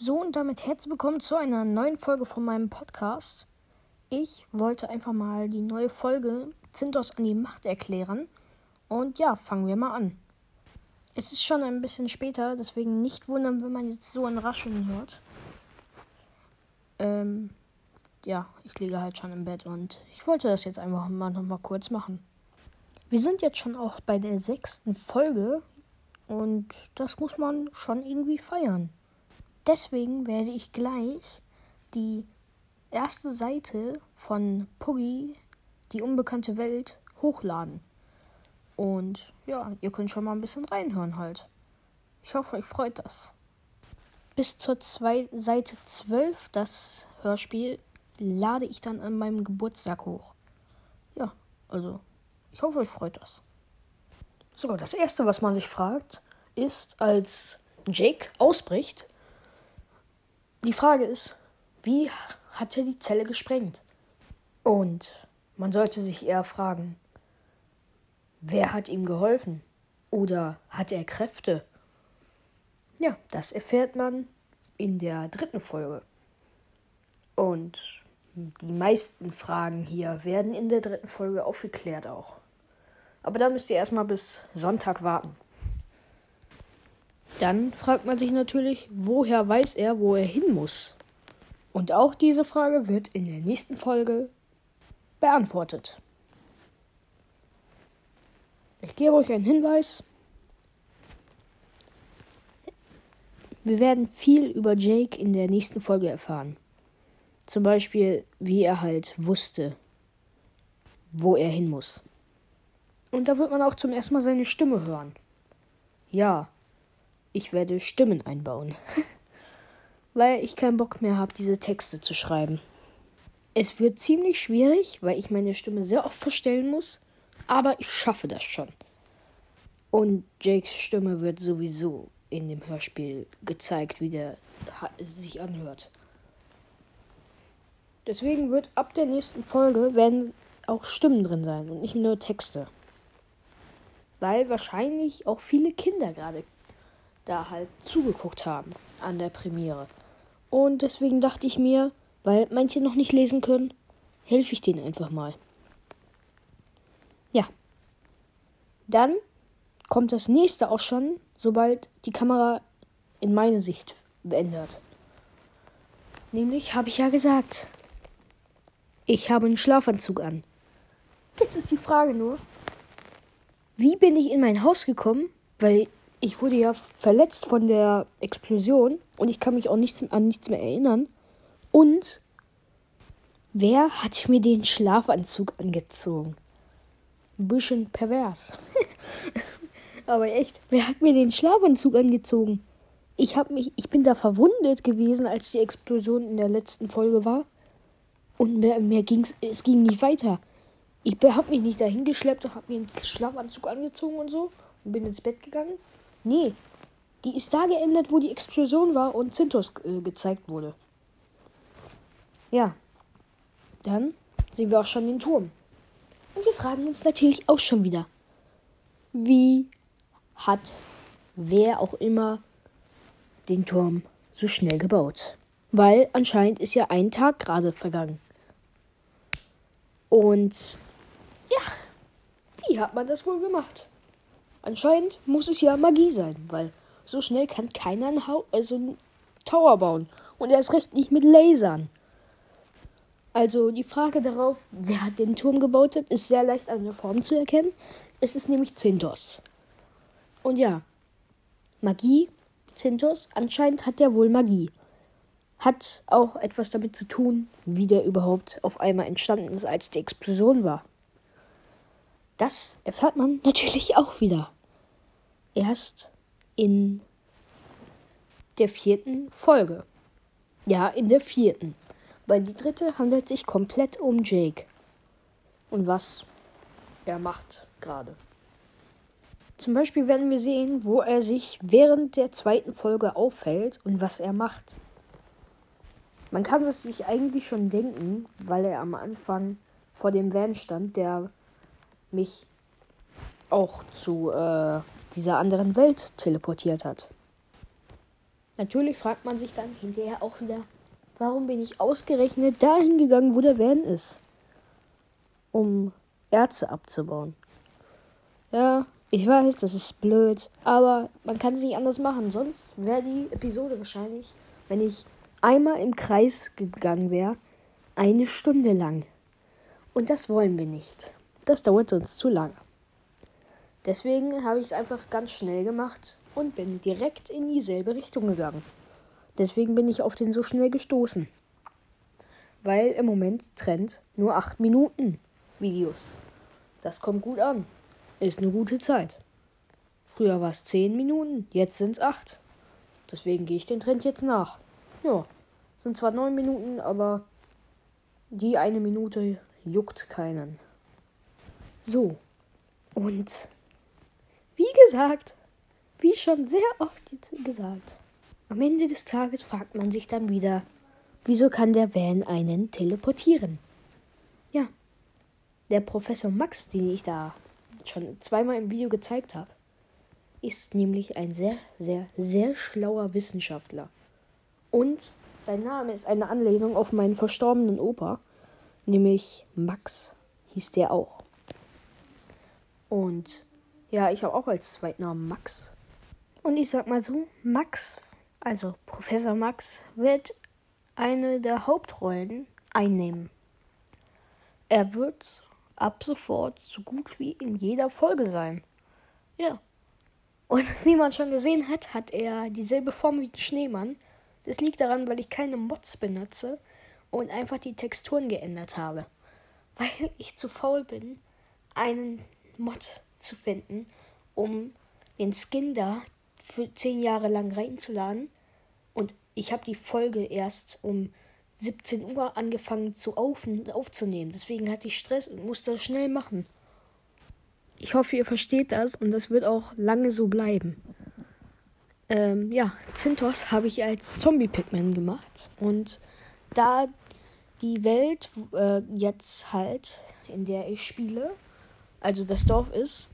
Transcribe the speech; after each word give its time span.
So 0.00 0.20
und 0.20 0.36
damit 0.36 0.64
herzlich 0.64 0.92
willkommen 0.92 1.18
zu 1.18 1.34
einer 1.34 1.64
neuen 1.64 1.98
Folge 1.98 2.24
von 2.24 2.44
meinem 2.44 2.70
Podcast. 2.70 3.48
Ich 4.10 4.46
wollte 4.52 4.88
einfach 4.90 5.12
mal 5.12 5.48
die 5.48 5.60
neue 5.60 5.88
Folge 5.88 6.52
Zintos 6.72 7.16
an 7.16 7.24
die 7.24 7.34
Macht 7.34 7.66
erklären. 7.66 8.28
Und 8.86 9.18
ja, 9.18 9.34
fangen 9.34 9.66
wir 9.66 9.74
mal 9.74 9.90
an. 9.90 10.16
Es 11.16 11.32
ist 11.32 11.42
schon 11.42 11.64
ein 11.64 11.82
bisschen 11.82 12.08
später, 12.08 12.54
deswegen 12.54 13.02
nicht 13.02 13.26
wundern, 13.26 13.60
wenn 13.60 13.72
man 13.72 13.90
jetzt 13.90 14.12
so 14.12 14.24
ein 14.24 14.38
Rascheln 14.38 14.86
hört. 14.86 15.20
Ähm, 17.00 17.50
ja, 18.24 18.46
ich 18.62 18.78
liege 18.78 19.00
halt 19.00 19.18
schon 19.18 19.32
im 19.32 19.44
Bett 19.44 19.66
und 19.66 20.00
ich 20.14 20.24
wollte 20.28 20.46
das 20.46 20.62
jetzt 20.62 20.78
einfach 20.78 21.08
mal 21.08 21.30
nochmal 21.30 21.58
kurz 21.60 21.90
machen. 21.90 22.24
Wir 23.10 23.18
sind 23.18 23.42
jetzt 23.42 23.58
schon 23.58 23.74
auch 23.74 23.98
bei 23.98 24.20
der 24.20 24.40
sechsten 24.40 24.94
Folge 24.94 25.60
und 26.28 26.68
das 26.94 27.18
muss 27.18 27.36
man 27.36 27.68
schon 27.72 28.06
irgendwie 28.06 28.38
feiern. 28.38 28.90
Deswegen 29.68 30.26
werde 30.26 30.50
ich 30.50 30.72
gleich 30.72 31.42
die 31.92 32.26
erste 32.90 33.34
Seite 33.34 34.00
von 34.14 34.66
Puggy, 34.78 35.34
die 35.92 36.00
unbekannte 36.00 36.56
Welt, 36.56 36.98
hochladen. 37.20 37.80
Und 38.76 39.34
ja, 39.44 39.76
ihr 39.82 39.92
könnt 39.92 40.10
schon 40.10 40.24
mal 40.24 40.32
ein 40.32 40.40
bisschen 40.40 40.64
reinhören 40.64 41.18
halt. 41.18 41.50
Ich 42.22 42.34
hoffe, 42.34 42.56
euch 42.56 42.64
freut 42.64 42.98
das. 42.98 43.34
Bis 44.36 44.56
zur 44.56 44.80
zwei, 44.80 45.28
Seite 45.32 45.76
12, 45.82 46.48
das 46.48 47.06
Hörspiel, 47.20 47.78
lade 48.18 48.64
ich 48.64 48.80
dann 48.80 49.00
an 49.00 49.18
meinem 49.18 49.44
Geburtstag 49.44 50.06
hoch. 50.06 50.32
Ja, 51.14 51.34
also, 51.68 52.00
ich 52.52 52.62
hoffe, 52.62 52.78
euch 52.78 52.88
freut 52.88 53.20
das. 53.20 53.42
So, 54.56 54.76
das 54.78 54.94
erste, 54.94 55.26
was 55.26 55.42
man 55.42 55.54
sich 55.54 55.68
fragt, 55.68 56.22
ist, 56.54 56.98
als 57.02 57.58
Jake 57.86 58.30
ausbricht, 58.38 59.07
die 60.64 60.72
Frage 60.72 61.04
ist, 61.04 61.36
wie 61.82 62.10
hat 62.52 62.76
er 62.76 62.84
die 62.84 62.98
Zelle 62.98 63.24
gesprengt? 63.24 63.82
Und 64.62 65.28
man 65.56 65.72
sollte 65.72 66.00
sich 66.00 66.26
eher 66.26 66.44
fragen, 66.44 66.96
wer 68.40 68.72
hat 68.72 68.88
ihm 68.88 69.04
geholfen? 69.04 69.62
Oder 70.10 70.58
hat 70.70 70.90
er 70.92 71.04
Kräfte? 71.04 71.64
Ja, 72.98 73.16
das 73.30 73.52
erfährt 73.52 73.94
man 73.94 74.26
in 74.76 74.98
der 74.98 75.28
dritten 75.28 75.60
Folge. 75.60 76.02
Und 77.34 77.78
die 78.34 78.72
meisten 78.72 79.32
Fragen 79.32 79.84
hier 79.84 80.24
werden 80.24 80.54
in 80.54 80.68
der 80.68 80.80
dritten 80.80 81.08
Folge 81.08 81.44
aufgeklärt 81.44 82.06
auch. 82.06 82.36
Aber 83.22 83.38
da 83.38 83.48
müsst 83.48 83.70
ihr 83.70 83.76
erstmal 83.76 84.04
bis 84.04 84.40
Sonntag 84.54 85.02
warten. 85.02 85.36
Dann 87.40 87.72
fragt 87.72 88.04
man 88.04 88.18
sich 88.18 88.30
natürlich, 88.30 88.88
woher 88.90 89.48
weiß 89.48 89.74
er, 89.74 89.98
wo 89.98 90.16
er 90.16 90.24
hin 90.24 90.54
muss? 90.54 90.96
Und 91.72 91.92
auch 91.92 92.14
diese 92.14 92.44
Frage 92.44 92.88
wird 92.88 93.08
in 93.08 93.24
der 93.24 93.40
nächsten 93.40 93.76
Folge 93.76 94.28
beantwortet. 95.20 96.00
Ich 98.80 98.96
gebe 98.96 99.14
euch 99.14 99.32
einen 99.32 99.44
Hinweis. 99.44 100.02
Wir 103.64 103.78
werden 103.80 104.08
viel 104.08 104.46
über 104.50 104.74
Jake 104.74 105.18
in 105.18 105.32
der 105.32 105.48
nächsten 105.48 105.80
Folge 105.80 106.08
erfahren. 106.08 106.56
Zum 107.46 107.62
Beispiel, 107.62 108.24
wie 108.38 108.62
er 108.62 108.80
halt 108.80 109.14
wusste, 109.16 109.76
wo 111.12 111.36
er 111.36 111.48
hin 111.48 111.68
muss. 111.68 112.02
Und 113.10 113.28
da 113.28 113.38
wird 113.38 113.50
man 113.50 113.62
auch 113.62 113.74
zum 113.74 113.92
ersten 113.92 114.14
Mal 114.14 114.22
seine 114.22 114.44
Stimme 114.44 114.84
hören. 114.86 115.12
Ja, 116.10 116.48
ich 117.32 117.52
werde 117.52 117.80
Stimmen 117.80 118.24
einbauen. 118.26 118.74
weil 120.18 120.42
ich 120.42 120.56
keinen 120.56 120.76
Bock 120.76 121.00
mehr 121.00 121.16
habe, 121.16 121.32
diese 121.32 121.58
Texte 121.58 122.00
zu 122.00 122.12
schreiben. 122.12 122.60
Es 123.54 123.80
wird 123.80 124.00
ziemlich 124.00 124.40
schwierig, 124.40 124.98
weil 125.00 125.18
ich 125.18 125.30
meine 125.30 125.54
Stimme 125.54 125.84
sehr 125.84 126.04
oft 126.04 126.18
verstellen 126.18 126.70
muss, 126.70 127.00
aber 127.46 127.78
ich 127.80 127.90
schaffe 127.90 128.28
das 128.28 128.42
schon. 128.42 128.68
Und 129.90 130.24
Jakes 130.42 130.74
Stimme 130.74 131.20
wird 131.20 131.40
sowieso 131.40 132.08
in 132.30 132.48
dem 132.48 132.66
Hörspiel 132.66 133.26
gezeigt, 133.42 134.00
wie 134.00 134.10
der 134.10 134.36
sich 135.08 135.40
anhört. 135.40 135.90
Deswegen 138.06 138.50
wird 138.50 138.70
ab 138.74 138.94
der 138.94 139.06
nächsten 139.06 139.44
Folge 139.44 139.94
werden 139.94 140.34
auch 140.66 140.84
Stimmen 140.84 141.24
drin 141.24 141.44
sein 141.44 141.70
und 141.70 141.80
nicht 141.80 141.94
nur 141.94 142.18
Texte. 142.18 142.66
Weil 144.20 144.48
wahrscheinlich 144.48 145.26
auch 145.26 145.40
viele 145.40 145.72
Kinder 145.72 146.12
gerade 146.12 146.42
da 147.28 147.50
halt 147.50 147.68
zugeguckt 147.80 148.46
haben 148.46 148.72
an 149.00 149.18
der 149.18 149.28
Premiere. 149.28 149.86
Und 150.50 150.82
deswegen 150.82 151.20
dachte 151.20 151.46
ich 151.46 151.58
mir, 151.58 151.92
weil 152.24 152.46
manche 152.50 152.80
noch 152.80 152.94
nicht 152.94 153.12
lesen 153.12 153.40
können, 153.40 153.74
helfe 154.24 154.52
ich 154.52 154.60
denen 154.60 154.84
einfach 154.84 155.10
mal. 155.10 155.34
Ja. 157.32 157.48
Dann 158.86 159.14
kommt 159.88 160.12
das 160.12 160.28
nächste 160.28 160.70
auch 160.70 160.80
schon, 160.80 161.20
sobald 161.36 161.88
die 162.04 162.10
Kamera 162.10 162.60
in 163.20 163.34
meine 163.34 163.60
Sicht 163.60 163.94
ändert. 164.28 164.80
Nämlich 166.32 166.74
habe 166.74 166.88
ich 166.88 166.98
ja 166.98 167.08
gesagt, 167.08 167.68
ich 169.06 169.30
habe 169.30 169.46
einen 169.46 169.56
Schlafanzug 169.56 170.20
an. 170.20 170.42
Jetzt 171.40 171.56
ist 171.56 171.70
die 171.70 171.78
Frage 171.78 172.14
nur, 172.14 172.38
wie 173.76 173.96
bin 173.96 174.16
ich 174.16 174.30
in 174.30 174.40
mein 174.40 174.62
Haus 174.62 174.84
gekommen? 174.84 175.30
Weil 175.58 175.88
ich 176.20 176.42
wurde 176.42 176.56
ja 176.56 176.72
verletzt 176.72 177.46
von 177.46 177.68
der 177.68 178.06
Explosion 178.20 178.98
und 179.16 179.28
ich 179.28 179.40
kann 179.40 179.54
mich 179.54 179.68
auch 179.68 179.76
nichts, 179.76 180.02
an 180.10 180.28
nichts 180.28 180.50
mehr 180.50 180.60
erinnern. 180.60 181.08
Und 181.70 182.20
wer 183.52 183.88
hat 184.02 184.28
mir 184.28 184.40
den 184.40 184.64
Schlafanzug 184.64 185.54
angezogen? 185.58 186.36
Ein 187.38 187.48
bisschen 187.48 187.90
pervers. 187.90 188.52
Aber 190.06 190.26
echt, 190.26 190.60
wer 190.70 190.88
hat 190.88 191.00
mir 191.00 191.12
den 191.12 191.30
Schlafanzug 191.30 191.94
angezogen? 191.94 192.64
Ich 193.16 193.36
hab 193.36 193.50
mich, 193.50 193.72
ich 193.76 193.88
bin 193.88 194.02
da 194.02 194.14
verwundet 194.14 194.82
gewesen, 194.82 195.26
als 195.26 195.52
die 195.52 195.58
Explosion 195.58 196.22
in 196.22 196.36
der 196.36 196.48
letzten 196.48 196.88
Folge 196.88 197.24
war. 197.24 197.44
Und 198.38 198.58
mehr, 198.58 198.80
mehr 198.80 199.02
ging's, 199.02 199.34
es 199.40 199.62
ging 199.62 199.82
nicht 199.82 200.00
weiter. 200.00 200.40
Ich 201.02 201.16
habe 201.22 201.50
mich 201.50 201.60
nicht 201.60 201.80
dahin 201.80 202.04
geschleppt 202.04 202.44
und 202.44 202.54
habe 202.54 202.66
mir 202.68 202.76
einen 202.76 202.88
Schlafanzug 203.02 203.66
angezogen 203.68 204.16
und 204.16 204.30
so 204.30 204.50
und 204.84 204.92
bin 204.92 205.04
ins 205.04 205.20
Bett 205.20 205.42
gegangen. 205.42 205.74
Nee, 206.24 206.54
die 207.24 207.36
ist 207.36 207.52
da 207.52 207.66
geendet, 207.66 208.10
wo 208.10 208.18
die 208.18 208.30
Explosion 208.30 208.94
war 208.94 209.14
und 209.14 209.34
Zintos 209.34 209.72
äh, 209.84 210.00
gezeigt 210.00 210.48
wurde. 210.48 210.74
Ja, 212.50 212.74
dann 213.82 214.14
sehen 214.52 214.70
wir 214.70 214.80
auch 214.80 214.86
schon 214.86 215.06
den 215.06 215.18
Turm. 215.18 215.50
Und 216.34 216.44
wir 216.44 216.52
fragen 216.52 216.86
uns 216.86 217.04
natürlich 217.04 217.48
auch 217.48 217.58
schon 217.58 217.84
wieder, 217.84 218.06
wie 219.12 219.66
hat 220.36 220.60
wer 221.34 221.80
auch 221.80 221.94
immer 221.94 222.42
den 223.48 223.64
Turm 223.64 224.02
so 224.30 224.46
schnell 224.46 224.78
gebaut? 224.78 225.36
Weil 225.72 226.08
anscheinend 226.12 226.60
ist 226.60 226.74
ja 226.74 226.86
ein 226.88 227.10
Tag 227.10 227.40
gerade 227.40 227.72
vergangen. 227.72 228.20
Und 230.08 230.78
ja, 231.50 231.72
wie 232.66 232.80
hat 232.80 232.94
man 232.94 233.06
das 233.06 233.26
wohl 233.26 233.40
gemacht? 233.40 233.86
Anscheinend 234.68 235.18
muss 235.24 235.48
es 235.48 235.62
ja 235.62 235.78
Magie 235.78 236.10
sein, 236.10 236.36
weil 236.50 236.74
so 237.06 237.22
schnell 237.22 237.46
kann 237.46 237.70
keiner 237.70 238.08
einen, 238.08 238.26
ha 238.26 238.42
also 238.52 238.74
einen 238.74 238.98
Tower 239.46 239.78
bauen. 239.78 240.10
Und 240.36 240.50
erst 240.50 240.74
recht 240.74 240.92
nicht 240.92 241.10
mit 241.10 241.24
Lasern. 241.24 241.88
Also 243.32 243.70
die 243.70 243.82
Frage 243.82 244.20
darauf, 244.20 244.58
wer 244.70 245.10
den 245.18 245.36
Turm 245.36 245.58
gebaut 245.58 245.96
hat, 245.96 246.04
ist 246.10 246.28
sehr 246.28 246.44
leicht 246.44 246.68
an 246.68 246.84
der 246.84 246.92
Form 246.92 247.24
zu 247.24 247.34
erkennen. 247.34 247.72
Es 248.20 248.36
ist 248.36 248.50
nämlich 248.50 248.74
Zintos. 248.74 249.40
Und 250.42 250.56
ja, 250.56 250.82
Magie, 251.80 252.28
Zintos, 252.74 253.30
anscheinend 253.34 253.86
hat 253.86 254.00
der 254.00 254.12
wohl 254.12 254.28
Magie. 254.28 254.70
Hat 255.60 256.02
auch 256.08 256.36
etwas 256.36 256.68
damit 256.68 256.94
zu 256.94 257.08
tun, 257.08 257.48
wie 257.64 257.86
der 257.86 258.04
überhaupt 258.04 258.60
auf 258.60 258.80
einmal 258.80 259.06
entstanden 259.06 259.54
ist, 259.54 259.64
als 259.64 259.88
die 259.88 260.00
Explosion 260.00 260.62
war. 260.62 260.84
Das 262.36 262.76
erfährt 262.84 263.16
man 263.16 263.40
natürlich 263.46 263.96
auch 263.96 264.20
wieder. 264.20 264.50
Erst 265.58 266.08
in 266.54 267.00
der 268.58 268.68
vierten 268.68 269.28
Folge. 269.32 269.82
Ja, 270.66 270.86
in 270.86 271.08
der 271.08 271.20
vierten. 271.20 271.74
Weil 272.28 272.42
die 272.42 272.54
dritte 272.54 272.96
handelt 272.96 273.26
sich 273.26 273.44
komplett 273.44 273.98
um 273.98 274.22
Jake. 274.22 274.66
Und 275.68 275.88
was 275.88 276.24
er 277.06 277.18
macht 277.18 277.66
gerade. 277.80 278.14
Zum 279.56 279.74
Beispiel 279.74 280.06
werden 280.06 280.30
wir 280.30 280.38
sehen, 280.38 280.84
wo 280.84 281.00
er 281.00 281.22
sich 281.22 281.58
während 281.60 282.14
der 282.14 282.30
zweiten 282.30 282.72
Folge 282.72 283.16
aufhält 283.16 283.80
und 283.82 284.00
was 284.00 284.20
er 284.20 284.32
macht. 284.32 284.76
Man 286.30 286.44
kann 286.44 286.62
es 286.62 286.84
sich 286.84 287.06
eigentlich 287.06 287.48
schon 287.48 287.68
denken, 287.68 288.26
weil 288.38 288.64
er 288.64 288.78
am 288.78 288.94
Anfang 288.94 289.58
vor 289.92 290.12
dem 290.12 290.32
Van 290.32 290.54
stand, 290.54 290.96
der 290.96 291.30
mich 292.12 292.46
auch 293.50 293.82
zu 293.92 294.30
äh, 294.30 294.82
dieser 295.14 295.38
anderen 295.38 295.76
Welt 295.76 296.16
teleportiert 296.16 296.84
hat. 296.84 297.08
Natürlich 298.56 298.98
fragt 298.98 299.24
man 299.24 299.38
sich 299.38 299.54
dann 299.54 299.76
hinterher 299.80 300.22
auch 300.22 300.40
wieder, 300.40 300.58
warum 301.18 301.46
bin 301.46 301.62
ich 301.62 301.80
ausgerechnet 301.80 302.62
dahin 302.62 302.98
gegangen, 302.98 303.34
wo 303.34 303.40
der 303.40 303.58
Van 303.58 303.84
ist? 303.84 304.20
Um 305.52 305.92
Erze 306.30 306.68
abzubauen. 306.68 307.34
Ja, 308.50 308.86
ich 309.10 309.26
weiß, 309.26 309.56
das 309.56 309.74
ist 309.74 310.00
blöd, 310.00 310.50
aber 310.64 311.08
man 311.24 311.38
kann 311.38 311.54
es 311.54 311.62
nicht 311.62 311.76
anders 311.76 311.98
machen. 311.98 312.30
Sonst 312.30 312.74
wäre 312.76 313.02
die 313.02 313.28
Episode 313.30 313.78
wahrscheinlich, 313.78 314.32
wenn 314.68 314.80
ich 314.80 315.06
einmal 315.40 315.80
im 315.80 315.96
Kreis 315.96 316.52
gegangen 316.56 317.10
wäre, 317.10 317.36
eine 317.94 318.26
Stunde 318.26 318.72
lang. 318.72 319.06
Und 319.94 320.10
das 320.10 320.28
wollen 320.28 320.58
wir 320.58 320.66
nicht. 320.66 321.10
Das 321.44 321.62
dauert 321.62 321.90
sonst 321.90 322.18
zu 322.18 322.28
lange. 322.28 322.54
Deswegen 323.86 324.44
habe 324.44 324.60
ich 324.60 324.66
es 324.66 324.72
einfach 324.72 325.08
ganz 325.10 325.30
schnell 325.30 325.64
gemacht 325.64 326.18
und 326.34 326.56
bin 326.56 326.80
direkt 326.80 327.30
in 327.30 327.48
dieselbe 327.48 327.94
Richtung 327.94 328.26
gegangen. 328.26 328.62
Deswegen 329.38 329.74
bin 329.74 329.88
ich 329.88 330.02
auf 330.02 330.14
den 330.14 330.32
so 330.32 330.42
schnell 330.42 330.70
gestoßen. 330.70 331.28
Weil 332.64 332.88
im 332.88 333.06
Moment 333.06 333.54
Trend 333.56 334.02
nur 334.16 334.36
8 334.36 334.60
Minuten 334.60 335.20
Videos. 335.58 336.10
Das 336.82 337.00
kommt 337.00 337.22
gut 337.22 337.38
an. 337.38 337.66
Ist 338.20 338.38
eine 338.38 338.50
gute 338.50 338.78
Zeit. 338.78 339.16
Früher 340.06 340.40
war 340.40 340.50
es 340.50 340.64
10 340.64 340.96
Minuten, 340.96 341.46
jetzt 341.52 341.78
sind 341.78 341.92
es 341.92 342.00
8. 342.00 342.40
Deswegen 343.10 343.46
gehe 343.46 343.56
ich 343.56 343.66
den 343.66 343.80
Trend 343.80 344.04
jetzt 344.04 344.22
nach. 344.22 344.58
Ja, 345.04 345.24
sind 345.82 345.96
zwar 345.96 346.10
9 346.10 346.34
Minuten, 346.34 346.80
aber 346.80 347.24
die 348.30 348.58
eine 348.58 348.80
Minute 348.80 349.38
juckt 349.64 350.10
keinen. 350.10 350.58
So, 351.84 352.16
und 352.94 353.48
gesagt, 354.90 355.34
wie 355.98 356.14
schon 356.14 356.46
sehr 356.46 356.60
oft 356.78 357.12
gesagt, 357.44 357.98
am 358.48 358.62
Ende 358.62 358.88
des 358.88 359.04
Tages 359.04 359.42
fragt 359.42 359.74
man 359.74 359.92
sich 359.92 360.06
dann 360.06 360.30
wieder, 360.30 360.62
wieso 361.26 361.50
kann 361.50 361.74
der 361.74 361.94
Van 361.94 362.22
einen 362.22 362.70
teleportieren? 362.70 363.58
Ja, 364.50 364.66
der 365.68 365.80
Professor 365.80 366.30
Max, 366.30 366.70
den 366.70 366.90
ich 366.90 367.02
da 367.02 367.34
schon 367.84 368.16
zweimal 368.20 368.56
im 368.56 368.70
Video 368.70 368.88
gezeigt 368.88 369.34
habe, 369.34 369.50
ist 370.40 370.74
nämlich 370.74 371.18
ein 371.18 371.34
sehr, 371.34 371.56
sehr, 371.78 372.06
sehr 372.16 372.54
schlauer 372.54 373.12
Wissenschaftler. 373.12 373.90
Und 374.70 375.12
sein 375.44 375.64
Name 375.64 375.92
ist 375.92 376.06
eine 376.06 376.30
Anlehnung 376.30 376.76
auf 376.76 376.94
meinen 376.94 377.14
verstorbenen 377.14 377.78
Opa, 377.78 378.20
nämlich 378.86 379.44
Max 379.54 380.14
hieß 380.54 380.72
der 380.72 380.92
auch. 380.92 381.22
Und 382.88 383.44
ja, 383.90 384.10
ich 384.10 384.22
habe 384.22 384.34
auch 384.34 384.46
als 384.48 384.74
Zweitnamen 384.74 385.28
Max. 385.28 385.72
Und 386.42 386.56
ich 386.56 386.70
sag 386.70 386.86
mal 386.86 387.00
so, 387.00 387.26
Max, 387.42 388.00
also 388.40 388.74
Professor 388.86 389.34
Max, 389.34 389.82
wird 389.96 390.34
eine 390.94 391.40
der 391.40 391.66
Hauptrollen 391.66 392.46
einnehmen. 392.72 393.30
Er 394.68 394.94
wird 394.94 395.42
ab 395.76 396.02
sofort 396.04 396.60
so 396.62 396.82
gut 396.82 397.18
wie 397.18 397.32
in 397.32 397.56
jeder 397.56 397.88
Folge 397.88 398.28
sein. 398.28 398.62
Ja. 399.38 399.60
Und 400.48 400.66
wie 400.84 400.96
man 400.96 401.12
schon 401.12 401.30
gesehen 401.30 401.68
hat, 401.68 401.94
hat 401.94 402.10
er 402.12 402.50
dieselbe 402.50 402.92
Form 402.92 403.20
wie 403.20 403.30
Schneemann. 403.34 403.96
Das 404.44 404.58
liegt 404.58 404.80
daran, 404.80 405.08
weil 405.08 405.20
ich 405.20 405.30
keine 405.30 405.56
Mods 405.56 405.96
benutze 405.96 406.58
und 407.10 407.30
einfach 407.30 407.58
die 407.58 407.74
Texturen 407.74 408.28
geändert 408.28 408.76
habe. 408.76 409.06
Weil 409.76 410.10
ich 410.18 410.36
zu 410.36 410.48
faul 410.48 410.82
bin, 410.82 411.20
einen 411.72 412.24
Mod 412.56 413.02
zu 413.28 413.36
finden, 413.36 413.86
um 414.34 414.72
den 415.18 415.34
Skin 415.34 415.74
da 415.74 416.02
für 416.42 416.72
zehn 416.74 417.00
Jahre 417.00 417.28
lang 417.28 417.52
reinzuladen. 417.52 418.30
Und 418.94 419.14
ich 419.34 419.52
habe 419.52 419.64
die 419.64 419.74
Folge 419.74 420.24
erst 420.24 420.78
um 420.82 421.12
17 421.58 422.16
Uhr 422.16 422.36
angefangen 422.36 422.94
zu 422.94 423.16
auf 423.16 423.46
aufzunehmen. 423.72 424.30
Deswegen 424.32 424.70
hatte 424.70 424.88
ich 424.88 424.98
Stress 424.98 425.28
und 425.28 425.44
musste 425.44 425.78
schnell 425.78 426.08
machen. 426.08 426.46
Ich 427.80 427.94
hoffe, 427.94 428.16
ihr 428.16 428.24
versteht 428.24 428.72
das 428.72 428.94
und 428.94 429.10
das 429.10 429.30
wird 429.30 429.44
auch 429.44 429.72
lange 429.76 430.10
so 430.10 430.26
bleiben. 430.28 430.82
Ähm, 432.08 432.50
ja, 432.52 432.72
Zintos 432.94 433.52
habe 433.52 433.66
ich 433.66 433.84
als 433.84 434.18
Zombie-Pigman 434.18 434.94
gemacht. 434.94 435.50
Und 435.60 436.00
da 436.54 436.88
die 437.60 437.84
Welt 437.84 438.30
äh, 438.52 438.80
jetzt 438.94 439.52
halt, 439.52 440.00
in 440.28 440.44
der 440.44 440.68
ich 440.68 440.82
spiele, 440.82 441.30
also 442.00 442.24
das 442.24 442.46
Dorf 442.46 442.72
ist, 442.72 443.10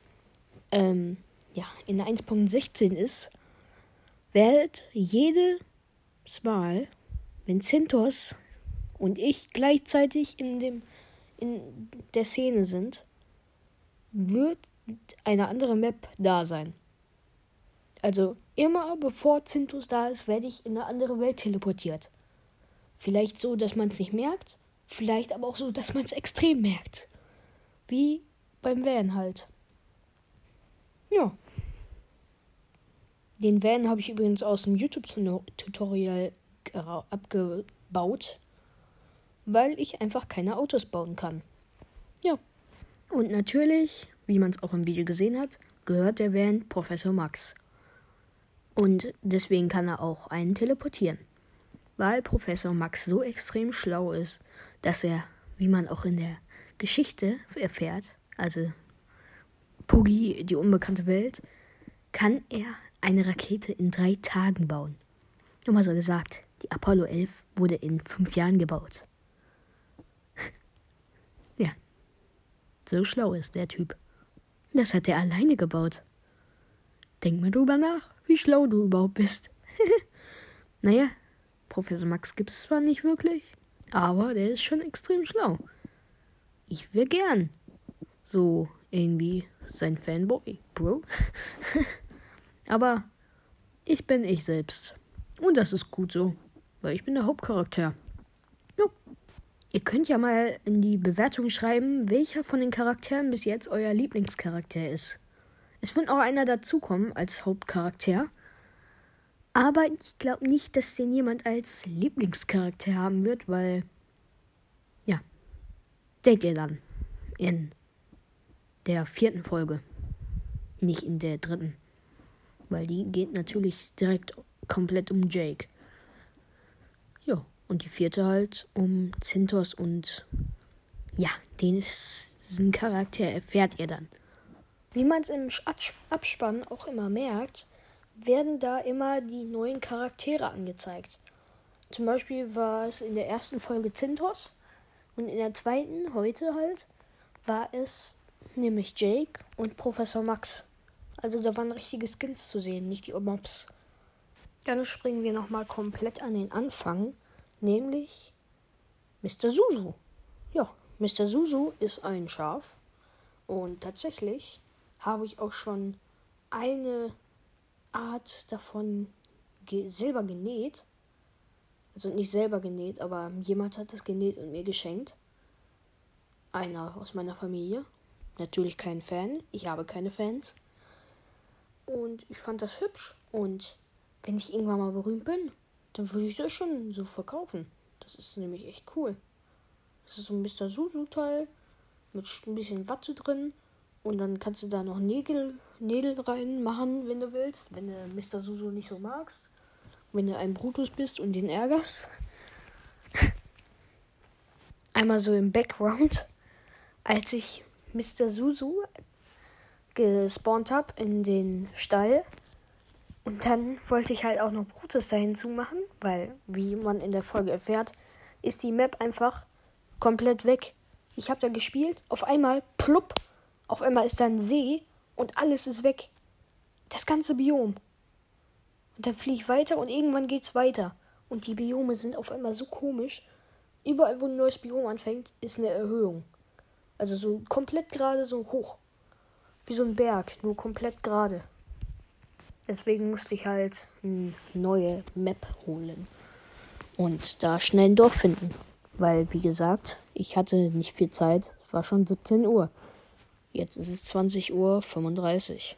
ähm, 0.74 1.16
ja, 1.52 1.64
in 1.86 2.00
1.16 2.00 2.92
ist, 2.92 3.30
wird 4.32 4.82
jedes 4.92 5.60
Mal 6.42 6.88
wenn 7.46 7.60
Zintos 7.60 8.34
und 8.98 9.18
ich 9.18 9.50
gleichzeitig 9.50 10.38
in 10.38 10.58
dem 10.58 10.82
in 11.36 11.90
der 12.14 12.24
Szene 12.24 12.64
sind, 12.64 13.04
wird 14.12 14.58
eine 15.24 15.48
andere 15.48 15.74
Map 15.74 16.08
da 16.16 16.46
sein. 16.46 16.74
Also 18.02 18.36
immer 18.54 18.96
bevor 18.96 19.44
Zintos 19.44 19.88
da 19.88 20.08
ist, 20.08 20.28
werde 20.28 20.46
ich 20.46 20.64
in 20.64 20.78
eine 20.78 20.86
andere 20.86 21.18
Welt 21.18 21.38
teleportiert. 21.38 22.10
Vielleicht 22.98 23.40
so, 23.40 23.56
dass 23.56 23.74
man 23.74 23.88
es 23.88 23.98
nicht 23.98 24.12
merkt, 24.12 24.58
vielleicht 24.86 25.32
aber 25.32 25.48
auch 25.48 25.56
so, 25.56 25.70
dass 25.70 25.92
man 25.92 26.04
es 26.04 26.12
extrem 26.12 26.62
merkt. 26.62 27.08
Wie 27.88 28.22
beim 28.62 28.84
Van 28.84 29.14
halt. 29.14 29.48
Ja. 31.14 31.36
Den 33.38 33.62
Van 33.62 33.88
habe 33.88 34.00
ich 34.00 34.10
übrigens 34.10 34.42
aus 34.42 34.62
dem 34.62 34.74
YouTube-Tutorial 34.74 36.32
abgebaut, 37.10 38.40
weil 39.44 39.78
ich 39.78 40.00
einfach 40.00 40.28
keine 40.28 40.56
Autos 40.56 40.86
bauen 40.86 41.14
kann. 41.14 41.42
Ja. 42.22 42.38
Und 43.10 43.30
natürlich, 43.30 44.08
wie 44.26 44.38
man 44.38 44.50
es 44.50 44.62
auch 44.62 44.72
im 44.72 44.86
Video 44.86 45.04
gesehen 45.04 45.38
hat, 45.38 45.58
gehört 45.84 46.18
der 46.18 46.32
Van 46.32 46.68
Professor 46.68 47.12
Max. 47.12 47.54
Und 48.74 49.12
deswegen 49.22 49.68
kann 49.68 49.88
er 49.88 50.00
auch 50.00 50.28
einen 50.28 50.54
teleportieren. 50.54 51.18
Weil 51.96 52.22
Professor 52.22 52.72
Max 52.72 53.04
so 53.04 53.22
extrem 53.22 53.72
schlau 53.72 54.12
ist, 54.12 54.40
dass 54.82 55.04
er, 55.04 55.24
wie 55.58 55.68
man 55.68 55.86
auch 55.86 56.04
in 56.04 56.16
der 56.16 56.38
Geschichte 56.78 57.36
erfährt, 57.54 58.16
also 58.36 58.72
Puggy, 59.86 60.44
die 60.44 60.56
unbekannte 60.56 61.06
Welt, 61.06 61.42
kann 62.12 62.42
er 62.48 62.66
eine 63.00 63.26
Rakete 63.26 63.72
in 63.72 63.90
drei 63.90 64.16
Tagen 64.22 64.66
bauen. 64.66 64.96
Nur 65.66 65.74
mal 65.74 65.84
so 65.84 65.92
gesagt, 65.92 66.42
die 66.62 66.70
Apollo 66.70 67.04
11 67.04 67.30
wurde 67.56 67.74
in 67.74 68.00
fünf 68.00 68.34
Jahren 68.36 68.58
gebaut. 68.58 69.06
ja, 71.58 71.70
so 72.88 73.04
schlau 73.04 73.34
ist 73.34 73.54
der 73.54 73.68
Typ. 73.68 73.96
Das 74.72 74.94
hat 74.94 75.08
er 75.08 75.18
alleine 75.18 75.56
gebaut. 75.56 76.02
Denk 77.22 77.40
mal 77.40 77.50
drüber 77.50 77.78
nach, 77.78 78.10
wie 78.26 78.36
schlau 78.36 78.66
du 78.66 78.84
überhaupt 78.84 79.14
bist. 79.14 79.50
naja, 80.82 81.08
Professor 81.68 82.06
Max 82.08 82.36
gibt 82.36 82.50
es 82.50 82.62
zwar 82.62 82.80
nicht 82.80 83.04
wirklich, 83.04 83.54
aber 83.90 84.34
der 84.34 84.50
ist 84.50 84.62
schon 84.62 84.80
extrem 84.80 85.24
schlau. 85.24 85.58
Ich 86.66 86.94
wäre 86.94 87.06
gern 87.06 87.50
so 88.22 88.68
irgendwie 88.90 89.44
sein 89.74 89.98
Fanboy, 89.98 90.58
Bro. 90.74 91.02
aber 92.68 93.04
ich 93.84 94.06
bin 94.06 94.24
ich 94.24 94.44
selbst. 94.44 94.94
Und 95.40 95.56
das 95.56 95.72
ist 95.72 95.90
gut 95.90 96.12
so 96.12 96.34
weil 96.84 96.94
ich 96.94 97.04
bin 97.04 97.14
der 97.14 97.24
Hauptcharakter. 97.24 97.94
Jo. 98.78 98.90
Ihr 99.72 99.80
könnt 99.80 100.06
ja 100.06 100.18
mal 100.18 100.58
in 100.64 100.82
die 100.82 100.98
Bewertung 100.98 101.48
schreiben, 101.48 102.10
welcher 102.10 102.44
von 102.44 102.60
den 102.60 102.70
Charakteren 102.70 103.30
bis 103.30 103.44
jetzt 103.46 103.68
euer 103.68 103.94
Lieblingscharakter 103.94 104.90
ist. 104.90 105.18
Es 105.80 105.96
wird 105.96 106.10
auch 106.10 106.18
einer 106.18 106.44
dazukommen 106.44 107.12
als 107.14 107.46
Hauptcharakter. 107.46 108.26
Aber 109.54 109.86
ich 109.86 110.18
glaube 110.18 110.46
nicht, 110.46 110.76
dass 110.76 110.94
den 110.94 111.12
jemand 111.12 111.46
als 111.46 111.86
Lieblingscharakter 111.86 112.94
haben 112.94 113.24
wird, 113.24 113.48
weil. 113.48 113.82
Ja. 115.06 115.20
Seht 116.22 116.44
ihr 116.44 116.54
dann. 116.54 116.78
In 117.38 117.70
der 118.86 119.06
vierten 119.06 119.42
Folge. 119.42 119.80
Nicht 120.80 121.02
in 121.02 121.18
der 121.18 121.38
dritten. 121.38 121.76
Weil 122.68 122.86
die 122.86 123.04
geht 123.04 123.32
natürlich 123.32 123.92
direkt 123.94 124.34
komplett 124.68 125.10
um 125.10 125.28
Jake. 125.28 125.68
Ja, 127.24 127.44
und 127.68 127.84
die 127.84 127.88
vierte 127.88 128.24
halt 128.24 128.68
um 128.74 129.12
Zintos 129.20 129.74
und 129.74 130.26
ja, 131.16 131.30
den 131.60 131.78
ist, 131.78 132.36
diesen 132.48 132.72
Charakter 132.72 133.24
erfährt 133.24 133.78
ihr 133.78 133.86
dann. 133.86 134.08
Wie 134.92 135.04
man 135.04 135.22
es 135.22 135.28
im 135.28 135.48
Abspann 136.10 136.64
auch 136.64 136.86
immer 136.86 137.08
merkt, 137.08 137.66
werden 138.16 138.58
da 138.58 138.78
immer 138.78 139.20
die 139.20 139.44
neuen 139.44 139.80
Charaktere 139.80 140.50
angezeigt. 140.50 141.18
Zum 141.90 142.06
Beispiel 142.06 142.54
war 142.54 142.86
es 142.86 143.00
in 143.00 143.14
der 143.14 143.28
ersten 143.28 143.60
Folge 143.60 143.92
Zintos 143.92 144.54
und 145.16 145.28
in 145.28 145.36
der 145.36 145.54
zweiten, 145.54 146.14
heute 146.14 146.54
halt, 146.54 146.86
war 147.46 147.68
es 147.72 148.14
nämlich 148.56 148.94
Jake 148.96 149.44
und 149.56 149.76
Professor 149.76 150.22
Max. 150.22 150.64
Also 151.16 151.40
da 151.40 151.56
waren 151.56 151.72
richtige 151.72 152.06
Skins 152.06 152.48
zu 152.48 152.60
sehen, 152.60 152.88
nicht 152.88 153.06
die 153.06 153.12
Mobs. 153.12 153.66
Dann 154.64 154.84
springen 154.84 155.22
wir 155.22 155.32
nochmal 155.32 155.66
komplett 155.66 156.22
an 156.22 156.34
den 156.34 156.52
Anfang, 156.52 157.14
nämlich 157.60 158.32
Mr. 159.22 159.50
Susu. 159.50 159.94
Ja, 160.52 160.70
Mr. 160.98 161.26
Susu 161.26 161.72
ist 161.80 162.04
ein 162.04 162.28
Schaf 162.28 162.76
und 163.46 163.82
tatsächlich 163.82 164.60
habe 164.98 165.26
ich 165.26 165.38
auch 165.38 165.52
schon 165.52 165.98
eine 166.50 167.12
Art 167.92 168.50
davon 168.52 169.08
ge 169.66 169.88
selber 169.88 170.22
genäht. 170.22 170.84
Also 171.94 172.08
nicht 172.08 172.30
selber 172.30 172.60
genäht, 172.60 173.00
aber 173.00 173.32
jemand 173.42 173.78
hat 173.78 173.92
es 173.92 174.02
genäht 174.02 174.36
und 174.38 174.50
mir 174.50 174.64
geschenkt. 174.64 175.16
Einer 176.52 176.96
aus 176.96 177.14
meiner 177.14 177.34
Familie. 177.34 177.84
Natürlich 178.38 178.76
kein 178.76 179.00
Fan. 179.00 179.42
Ich 179.52 179.66
habe 179.66 179.84
keine 179.84 180.10
Fans. 180.10 180.54
Und 181.86 182.26
ich 182.28 182.38
fand 182.38 182.62
das 182.62 182.80
hübsch. 182.80 183.14
Und 183.30 183.76
wenn 184.22 184.36
ich 184.36 184.52
irgendwann 184.52 184.78
mal 184.78 184.92
berühmt 184.92 185.24
bin, 185.24 185.52
dann 185.92 186.10
würde 186.12 186.26
ich 186.26 186.36
das 186.36 186.52
schon 186.52 186.92
so 186.92 187.04
verkaufen. 187.04 187.66
Das 188.00 188.14
ist 188.14 188.36
nämlich 188.36 188.66
echt 188.66 188.84
cool. 188.96 189.16
Das 190.06 190.18
ist 190.18 190.26
so 190.26 190.34
ein 190.34 190.42
Mr. 190.42 190.68
Susu-Teil 190.68 191.48
mit 192.12 192.28
ein 192.46 192.54
bisschen 192.54 192.88
Watte 192.88 193.14
drin. 193.14 193.52
Und 194.02 194.18
dann 194.18 194.38
kannst 194.38 194.62
du 194.62 194.68
da 194.68 194.82
noch 194.82 194.98
Nägel, 194.98 195.54
Nägel 195.78 196.20
reinmachen, 196.20 197.08
wenn 197.08 197.20
du 197.20 197.32
willst. 197.32 197.74
Wenn 197.74 197.88
du 197.88 197.94
Mr. 198.14 198.40
Susu 198.40 198.70
nicht 198.70 198.88
so 198.88 198.98
magst. 198.98 199.48
Wenn 200.12 200.26
du 200.26 200.36
ein 200.36 200.54
Brutus 200.54 200.90
bist 200.90 201.20
und 201.20 201.32
den 201.32 201.48
ärgerst. 201.48 202.08
Einmal 204.92 205.20
so 205.20 205.32
im 205.32 205.52
Background. 205.52 206.26
Als 207.02 207.32
ich 207.32 207.63
Mr. 207.94 208.28
Susu 208.28 208.82
gespawnt 209.94 210.70
habe 210.70 210.92
in 210.96 211.22
den 211.22 211.68
Stall. 211.74 212.24
Und 213.24 213.46
dann 213.46 213.78
wollte 213.88 214.12
ich 214.12 214.24
halt 214.24 214.40
auch 214.40 214.50
noch 214.50 214.66
Brutus 214.66 215.08
da 215.08 215.16
hinzumachen, 215.16 215.78
weil, 216.00 216.34
wie 216.46 216.76
man 216.76 217.00
in 217.00 217.12
der 217.12 217.22
Folge 217.22 217.52
erfährt, 217.52 217.92
ist 218.42 218.62
die 218.62 218.72
Map 218.72 219.00
einfach 219.00 219.46
komplett 219.98 220.44
weg. 220.44 220.74
Ich 221.16 221.30
habe 221.30 221.40
da 221.40 221.48
gespielt, 221.48 222.02
auf 222.08 222.24
einmal, 222.24 222.62
plupp, 222.76 223.14
auf 223.66 223.80
einmal 223.80 224.04
ist 224.04 224.20
da 224.20 224.26
ein 224.26 224.40
See 224.40 224.82
und 225.16 225.38
alles 225.38 225.66
ist 225.66 225.82
weg. 225.82 226.10
Das 226.90 227.06
ganze 227.06 227.34
Biom. 227.34 227.76
Und 228.96 229.06
dann 229.06 229.14
fliege 229.14 229.36
ich 229.36 229.48
weiter 229.48 229.78
und 229.78 229.88
irgendwann 229.88 230.26
geht's 230.26 230.54
weiter. 230.54 230.94
Und 231.28 231.46
die 231.46 231.54
Biome 231.54 231.94
sind 231.94 232.16
auf 232.16 232.30
einmal 232.30 232.52
so 232.52 232.66
komisch. 232.66 233.22
Überall, 233.84 234.20
wo 234.20 234.26
ein 234.26 234.36
neues 234.36 234.58
Biom 234.58 234.86
anfängt, 234.86 235.32
ist 235.40 235.58
eine 235.58 235.68
Erhöhung. 235.68 236.24
Also 236.98 237.16
so 237.16 237.42
komplett 237.48 237.90
gerade, 237.90 238.26
so 238.26 238.46
hoch. 238.52 238.76
Wie 239.66 239.74
so 239.74 239.84
ein 239.84 239.94
Berg, 239.94 240.42
nur 240.42 240.56
komplett 240.56 241.02
gerade. 241.02 241.42
Deswegen 242.66 243.10
musste 243.10 243.34
ich 243.34 243.46
halt 243.46 243.74
eine 244.02 244.32
neue 244.54 245.04
Map 245.14 245.46
holen. 245.66 246.06
Und 246.96 247.42
da 247.42 247.58
schnell 247.58 247.90
ein 247.90 247.96
Dorf 247.96 248.14
finden. 248.14 248.50
Weil, 248.94 249.32
wie 249.32 249.40
gesagt, 249.40 249.98
ich 250.14 250.36
hatte 250.36 250.56
nicht 250.70 250.96
viel 250.96 251.10
Zeit. 251.10 251.52
Es 251.64 251.72
war 251.72 251.82
schon 251.82 252.06
17 252.06 252.46
Uhr. 252.46 252.70
Jetzt 253.52 253.76
ist 253.76 253.88
es 253.88 254.04
20 254.04 254.52
Uhr 254.52 254.82
35. 254.82 255.76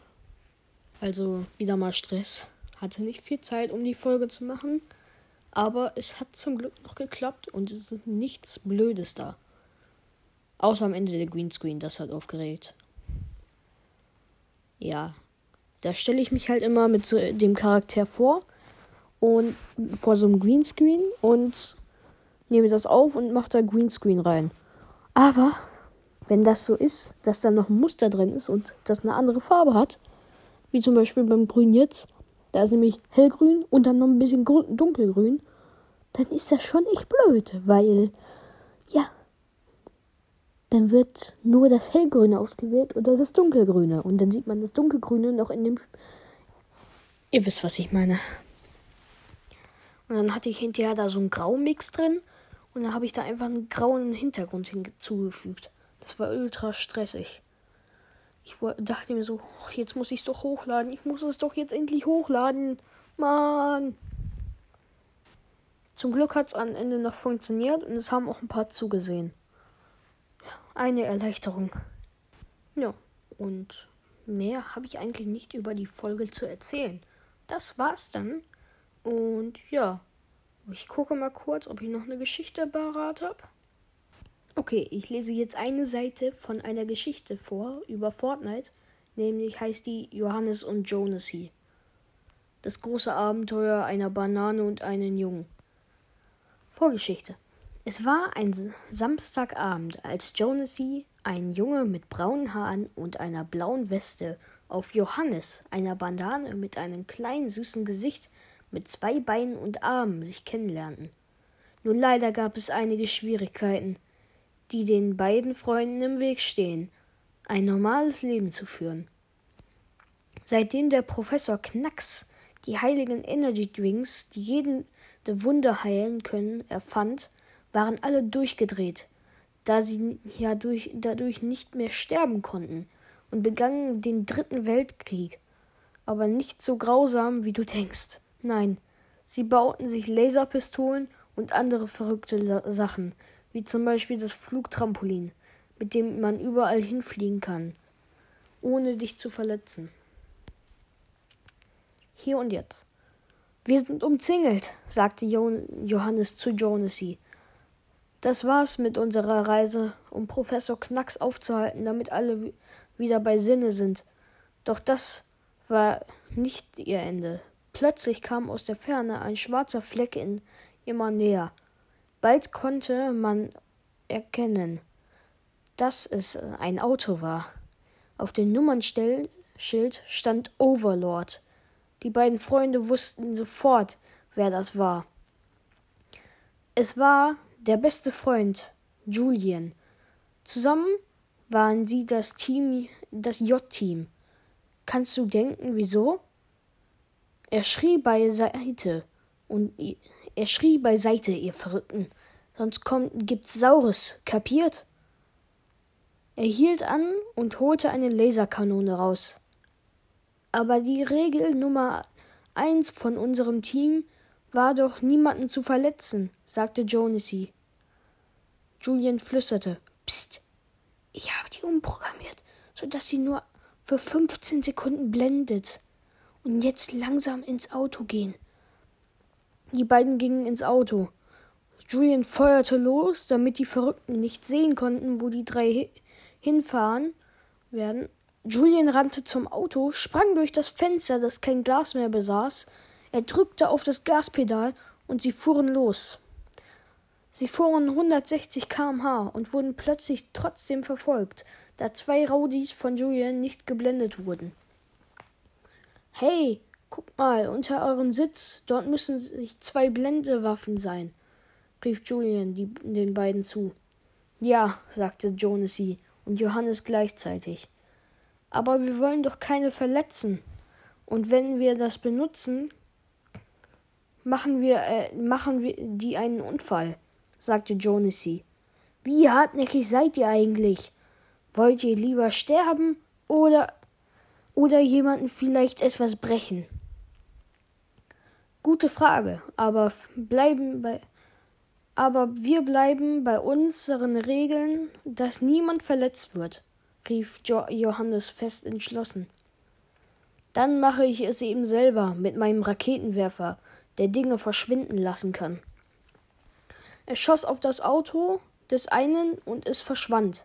Also 1.00 1.44
wieder 1.58 1.76
mal 1.76 1.92
Stress. 1.92 2.49
Hatte 2.76 3.02
nicht 3.02 3.23
viel 3.23 3.40
Zeit, 3.40 3.70
um 3.70 3.82
die 3.85 3.94
Folge 3.94 4.28
zu 4.28 4.44
machen. 4.44 4.82
Aber 5.50 5.92
es 5.96 6.20
hat 6.20 6.37
zum 6.37 6.58
Glück 6.58 6.75
noch 6.85 6.94
geklappt 6.94 7.49
und 7.49 7.70
es 7.70 7.90
ist 7.90 8.06
nichts 8.06 8.58
Blödes 8.58 9.14
da. 9.14 9.37
Außer 10.58 10.84
am 10.86 10.94
Ende 10.94 11.12
der 11.12 11.26
Greenscreen, 11.26 11.78
das 11.78 12.00
hat 12.00 12.10
aufgeregt. 12.10 12.75
Ja, 14.78 15.14
da 15.82 15.94
stelle 15.94 16.20
ich 16.20 16.32
mich 16.32 16.48
halt 16.48 16.62
immer 16.62 16.88
mit 16.88 17.06
so 17.06 17.18
dem 17.18 17.54
Charakter 17.54 18.06
vor 18.06 18.40
und 19.20 19.54
vor 19.94 20.16
so 20.16 20.26
einem 20.26 20.40
Greenscreen 20.40 21.02
und 21.20 21.76
nehme 22.48 22.68
das 22.68 22.86
auf 22.86 23.16
und 23.16 23.32
mache 23.32 23.50
da 23.50 23.60
Greenscreen 23.60 24.20
rein. 24.20 24.50
Aber 25.14 25.52
wenn 26.28 26.44
das 26.44 26.66
so 26.66 26.75
ist, 26.75 27.14
dass 27.22 27.40
da 27.40 27.50
noch 27.50 27.68
ein 27.68 27.80
Muster 27.80 28.10
drin 28.10 28.34
ist 28.34 28.48
und 28.48 28.72
das 28.84 29.00
eine 29.00 29.14
andere 29.14 29.40
Farbe 29.40 29.75
hat, 29.75 29.98
wie 30.72 30.80
zum 30.80 30.94
Beispiel 30.94 31.25
beim 31.25 31.46
Grün 31.46 31.72
jetzt, 31.72 32.08
da 32.52 32.62
ist 32.62 32.72
nämlich 32.72 33.00
hellgrün 33.10 33.64
und 33.70 33.86
dann 33.86 33.98
noch 33.98 34.06
ein 34.06 34.18
bisschen 34.18 34.44
dunkelgrün, 34.44 35.40
dann 36.12 36.26
ist 36.28 36.50
das 36.50 36.62
schon 36.62 36.84
echt 36.94 37.08
blöd, 37.08 37.54
weil, 37.64 38.10
ja, 38.88 39.06
dann 40.76 40.90
wird 40.90 41.37
nur 41.42 41.71
das 41.71 41.95
hellgrüne 41.95 42.38
ausgewählt 42.38 42.95
oder 42.97 43.16
das 43.16 43.33
dunkelgrüne 43.33 44.02
und 44.02 44.21
dann 44.21 44.30
sieht 44.30 44.47
man 44.47 44.61
das 44.61 44.75
dunkelgrüne 44.75 45.33
noch 45.33 45.49
in 45.49 45.64
dem. 45.64 45.78
Ihr 47.30 47.47
wisst, 47.47 47.64
was 47.64 47.78
ich 47.78 47.92
meine. 47.92 48.21
Und 50.09 50.16
dann 50.16 50.35
hatte 50.35 50.50
ich 50.50 50.59
hinterher 50.59 50.95
da 50.95 51.09
so 51.09 51.18
einen 51.18 51.30
Graumix 51.30 51.92
drin 51.92 52.21
und 52.75 52.83
dann 52.83 52.92
habe 52.92 53.06
ich 53.06 53.12
da 53.12 53.23
einfach 53.23 53.47
einen 53.47 53.71
grauen 53.71 54.12
Hintergrund 54.12 54.68
hinzugefügt. 54.68 55.71
Das 56.00 56.18
war 56.18 56.30
ultra 56.30 56.75
stressig. 56.75 57.40
Ich 58.45 58.54
dachte 58.78 59.14
mir 59.14 59.25
so, 59.25 59.40
jetzt 59.75 59.97
muss 59.97 60.12
ich 60.12 60.21
es 60.21 60.26
doch 60.26 60.45
hochladen. 60.45 60.92
Ich 60.92 61.04
muss 61.04 61.23
es 61.23 61.38
doch 61.38 61.54
jetzt 61.54 61.73
endlich 61.73 62.06
hochladen. 62.06 62.78
Mann. 63.16 63.97
Zum 65.97 66.12
Glück 66.12 66.35
hat 66.35 66.49
es 66.49 66.54
am 66.54 66.76
Ende 66.76 66.99
noch 66.99 67.14
funktioniert 67.14 67.83
und 67.83 67.95
es 67.95 68.12
haben 68.12 68.28
auch 68.28 68.42
ein 68.42 68.49
paar 68.49 68.68
zugesehen. 68.68 69.33
Eine 70.76 71.04
Erleichterung. 71.04 71.71
Ja, 72.75 72.92
und 73.38 73.88
mehr 74.26 74.76
habe 74.76 74.85
ich 74.85 74.99
eigentlich 74.99 75.26
nicht 75.26 75.54
über 75.54 75.75
die 75.75 75.87
Folge 75.87 76.30
zu 76.30 76.47
erzählen. 76.47 77.00
Das 77.47 77.78
war's 77.78 78.11
dann. 78.11 78.42
Und 79.02 79.59
ja, 79.71 80.00
ich 80.71 80.87
gucke 80.87 81.14
mal 81.14 81.30
kurz, 81.30 81.66
ob 81.66 81.80
ich 81.80 81.88
noch 81.88 82.02
eine 82.02 82.18
Geschichte 82.18 82.66
parat 82.66 83.23
habe. 83.23 83.38
Okay, 84.54 84.87
ich 84.90 85.09
lese 85.09 85.33
jetzt 85.33 85.56
eine 85.56 85.87
Seite 85.87 86.33
von 86.33 86.61
einer 86.61 86.85
Geschichte 86.85 87.38
vor 87.38 87.80
über 87.88 88.12
Fortnite, 88.12 88.71
nämlich 89.14 89.59
heißt 89.59 89.87
die 89.87 90.14
Johannes 90.14 90.62
und 90.62 90.90
Jonasy. 90.90 91.52
Das 92.61 92.83
große 92.83 93.14
Abenteuer 93.14 93.83
einer 93.83 94.11
Banane 94.11 94.62
und 94.62 94.83
einen 94.83 95.16
Jungen. 95.16 95.47
Vorgeschichte. 96.71 97.35
Es 97.88 98.05
war 98.05 98.37
ein 98.37 98.52
Samstagabend, 98.90 100.05
als 100.05 100.33
Jonasy, 100.35 101.07
ein 101.23 101.52
Junge 101.52 101.85
mit 101.85 102.09
braunen 102.09 102.52
Haaren 102.52 102.90
und 102.97 103.21
einer 103.21 103.45
blauen 103.45 103.90
Weste, 103.90 104.40
auf 104.66 104.93
Johannes, 104.93 105.62
einer 105.71 105.95
Banane 105.95 106.57
mit 106.57 106.78
einem 106.78 107.07
kleinen 107.07 107.49
süßen 107.49 107.85
Gesicht, 107.85 108.28
mit 108.73 108.88
zwei 108.88 109.21
Beinen 109.21 109.57
und 109.57 109.85
Armen 109.85 110.25
sich 110.25 110.45
kennenlernten. 110.45 111.11
Nur 111.85 111.95
leider 111.95 112.33
gab 112.33 112.57
es 112.57 112.71
einige 112.71 113.07
Schwierigkeiten, 113.07 114.00
die 114.73 114.85
den 114.85 115.16
beiden 115.16 115.55
Freunden 115.55 116.02
im 116.02 116.19
Weg 116.19 116.40
stehen, 116.40 116.90
ein 117.47 117.66
normales 117.66 118.23
Leben 118.23 118.50
zu 118.50 118.66
führen. 118.66 119.07
Seitdem 120.45 120.90
der 120.90 121.02
Professor 121.02 121.57
Knacks 121.57 122.26
die 122.66 122.81
heiligen 122.81 123.23
Energy 123.23 123.71
Drinks, 123.71 124.28
die 124.28 124.43
jeden 124.43 124.87
Wunder 125.25 125.85
heilen 125.85 126.25
können, 126.25 126.69
erfand, 126.69 127.31
waren 127.76 127.99
alle 128.00 128.23
durchgedreht, 128.23 129.06
da 129.64 129.83
sie 129.83 130.18
ja 130.38 130.54
durch, 130.54 130.92
dadurch 130.95 131.42
nicht 131.42 131.75
mehr 131.75 131.90
sterben 131.90 132.40
konnten 132.40 132.88
und 133.30 133.42
begannen 133.42 134.00
den 134.00 134.25
dritten 134.25 134.64
Weltkrieg. 134.64 135.40
Aber 136.06 136.26
nicht 136.26 136.62
so 136.62 136.78
grausam, 136.78 137.45
wie 137.45 137.52
du 137.52 137.66
denkst. 137.66 138.21
Nein, 138.40 138.78
sie 139.26 139.42
bauten 139.42 139.90
sich 139.90 140.06
Laserpistolen 140.06 141.09
und 141.35 141.52
andere 141.52 141.87
verrückte 141.87 142.62
Sachen, 142.73 143.14
wie 143.52 143.62
zum 143.62 143.85
Beispiel 143.85 144.16
das 144.16 144.33
Flugtrampolin, 144.33 145.33
mit 145.78 145.92
dem 145.92 146.23
man 146.23 146.40
überall 146.40 146.80
hinfliegen 146.80 147.42
kann, 147.42 147.76
ohne 148.62 148.97
dich 148.97 149.18
zu 149.18 149.28
verletzen. 149.28 149.90
Hier 152.14 152.38
und 152.38 152.54
jetzt. 152.54 152.87
Wir 153.66 153.80
sind 153.80 154.02
umzingelt, 154.02 154.73
sagte 154.88 155.26
Johannes 155.26 156.37
zu 156.38 156.50
Jonasy. 156.52 157.18
Das 158.26 158.45
war's 158.45 158.78
mit 158.78 158.99
unserer 158.99 159.47
Reise, 159.47 159.92
um 160.11 160.26
Professor 160.26 160.80
Knacks 160.80 161.16
aufzuhalten, 161.16 161.85
damit 161.85 162.11
alle 162.11 162.52
wieder 162.99 163.21
bei 163.21 163.38
Sinne 163.38 163.71
sind. 163.71 164.04
Doch 164.64 164.80
das 164.80 165.23
war 165.68 166.04
nicht 166.30 166.80
ihr 166.80 166.99
Ende. 166.99 167.40
Plötzlich 167.73 168.23
kam 168.23 168.50
aus 168.50 168.64
der 168.64 168.75
Ferne 168.75 169.23
ein 169.23 169.37
schwarzer 169.37 169.80
Fleck 169.80 170.16
in 170.16 170.42
immer 170.85 171.12
näher. 171.12 171.52
Bald 172.21 172.50
konnte 172.50 173.12
man 173.12 173.52
erkennen, 174.09 174.80
dass 175.76 176.04
es 176.04 176.37
ein 176.59 176.80
Auto 176.80 177.21
war. 177.21 177.47
Auf 178.18 178.33
dem 178.33 178.50
Nummernschild 178.50 179.30
stand 180.09 180.50
Overlord. 180.59 181.42
Die 182.02 182.11
beiden 182.11 182.40
Freunde 182.40 182.88
wussten 182.88 183.37
sofort, 183.37 183.99
wer 184.35 184.50
das 184.50 184.76
war. 184.76 185.06
Es 186.75 186.99
war 186.99 187.37
der 187.66 187.76
beste 187.76 188.12
Freund, 188.12 188.73
Julian. 189.06 189.73
Zusammen 190.44 190.88
waren 191.49 191.87
sie 191.87 192.06
das 192.06 192.35
Team, 192.35 192.88
das 193.11 193.40
J-Team. 193.40 194.08
Kannst 194.85 195.16
du 195.16 195.26
denken, 195.26 195.76
wieso? 195.76 196.20
Er 197.50 197.62
schrie 197.62 197.99
beiseite 197.99 199.04
und 199.49 199.73
er 200.35 200.46
schrie 200.46 200.78
beiseite, 200.78 201.32
ihr 201.32 201.52
Verrückten. 201.52 202.08
Sonst 202.56 202.85
kommt, 202.85 203.26
gibt's 203.26 203.54
Saures, 203.54 204.16
kapiert? 204.25 204.87
Er 206.37 206.46
hielt 206.46 206.82
an 206.82 207.04
und 207.35 207.61
holte 207.61 207.90
eine 207.90 208.08
Laserkanone 208.08 208.94
raus. 208.94 209.40
Aber 210.52 210.80
die 210.80 211.02
Regel 211.02 211.54
Nummer 211.54 212.06
eins 212.54 212.90
von 212.90 213.18
unserem 213.18 213.62
Team 213.62 214.04
war 214.52 214.75
doch, 214.75 215.02
niemanden 215.02 215.49
zu 215.49 215.62
verletzen, 215.62 216.30
sagte 216.46 216.82
Jonesy. 216.82 217.52
Julian 218.87 219.19
flüsterte. 219.19 219.78
Psst, 220.07 220.43
ich 221.12 221.37
habe 221.37 221.50
die 221.50 221.62
umprogrammiert, 221.62 222.45
sodass 222.73 223.09
sie 223.09 223.19
nur 223.19 223.43
für 223.85 223.99
15 223.99 224.62
Sekunden 224.62 225.11
blendet. 225.11 225.81
Und 226.45 226.62
jetzt 226.62 226.93
langsam 226.93 227.43
ins 227.43 227.73
Auto 227.73 228.05
gehen. 228.05 228.37
Die 229.73 229.83
beiden 229.83 230.19
gingen 230.19 230.47
ins 230.47 230.62
Auto. 230.62 231.09
Julian 231.88 232.23
feuerte 232.23 232.76
los, 232.76 233.26
damit 233.26 233.59
die 233.59 233.64
Verrückten 233.64 234.21
nicht 234.21 234.45
sehen 234.45 234.76
konnten, 234.76 235.21
wo 235.21 235.31
die 235.31 235.45
drei 235.45 235.90
hinfahren 236.38 237.12
werden. 237.73 238.09
Julian 238.45 238.88
rannte 238.88 239.25
zum 239.25 239.49
Auto, 239.49 239.90
sprang 239.90 240.37
durch 240.37 240.52
das 240.52 240.69
Fenster, 240.69 241.19
das 241.19 241.40
kein 241.40 241.64
Glas 241.64 241.95
mehr 241.95 242.09
besaß. 242.09 242.66
Er 243.11 243.23
drückte 243.23 243.69
auf 243.69 243.83
das 243.83 244.05
Gaspedal 244.05 244.75
und 245.09 245.23
sie 245.23 245.33
fuhren 245.33 245.75
los. 245.75 246.21
Sie 247.38 247.49
fuhren 247.49 247.90
160 247.90 248.71
km/h 248.71 249.26
und 249.35 249.52
wurden 249.52 249.75
plötzlich 249.75 250.25
trotzdem 250.33 250.83
verfolgt, 250.83 251.45
da 251.76 251.93
zwei 251.93 252.26
Rowdies 252.26 252.73
von 252.73 252.97
Julian 252.97 253.43
nicht 253.43 253.66
geblendet 253.66 254.25
wurden. 254.25 254.52
Hey, 256.12 256.62
guck 256.88 257.05
mal, 257.19 257.49
unter 257.49 257.87
eurem 257.87 258.14
Sitz, 258.14 258.62
dort 258.64 258.87
müssen 258.87 259.19
sich 259.19 259.61
zwei 259.61 259.90
Blendewaffen 259.90 260.78
sein, 260.78 261.12
rief 261.85 262.00
Julian 262.07 262.55
die, 262.55 262.73
den 262.83 263.12
beiden 263.12 263.45
zu. 263.45 263.73
Ja, 264.40 264.78
sagte 264.88 265.28
Jonesy 265.28 265.99
und 266.25 266.40
Johannes 266.40 266.85
gleichzeitig. 266.85 267.69
Aber 268.49 268.81
wir 268.81 268.99
wollen 268.99 269.23
doch 269.23 269.40
keine 269.40 269.71
verletzen. 269.71 270.43
Und 271.05 271.31
wenn 271.31 271.59
wir 271.59 271.76
das 271.76 271.99
benutzen, 271.99 272.71
machen 274.25 274.62
wir, 274.62 274.81
äh, 274.81 275.14
machen 275.14 275.61
wir 275.61 275.75
die 275.76 276.16
einen 276.16 276.40
Unfall, 276.40 276.97
sagte 277.47 277.75
Jonesy. 277.75 278.45
Wie 279.05 279.31
hartnäckig 279.31 279.88
seid 279.88 280.17
ihr 280.17 280.29
eigentlich? 280.29 280.93
Wollt 281.55 281.83
ihr 281.85 281.97
lieber 281.97 282.31
sterben 282.31 282.97
oder 283.29 283.73
oder 284.55 284.81
jemanden 284.81 285.29
vielleicht 285.29 285.81
etwas 285.81 286.17
brechen? 286.17 286.67
Gute 288.62 288.88
Frage, 288.88 289.43
aber 289.57 289.93
bleiben 290.17 290.83
bei 290.83 291.00
aber 291.95 292.37
wir 292.37 292.61
bleiben 292.61 293.25
bei 293.25 293.41
unseren 293.41 294.19
Regeln, 294.19 294.88
dass 295.07 295.41
niemand 295.41 295.83
verletzt 295.83 296.37
wird, 296.37 296.62
rief 297.09 297.41
jo 297.45 297.65
Johannes 297.71 298.29
fest 298.29 298.67
entschlossen. 298.67 299.29
Dann 300.53 300.79
mache 300.79 301.07
ich 301.07 301.23
es 301.23 301.41
eben 301.41 301.65
selber 301.65 302.15
mit 302.15 302.37
meinem 302.37 302.62
Raketenwerfer, 302.62 303.59
der 303.97 304.09
Dinge 304.09 304.37
verschwinden 304.37 304.99
lassen 304.99 305.33
kann. 305.33 305.61
Er 307.06 307.16
schoss 307.16 307.44
auf 307.44 307.60
das 307.60 307.80
Auto 307.80 308.40
des 308.70 308.88
einen 308.88 309.38
und 309.44 309.66
es 309.66 309.82
verschwand. 309.82 310.44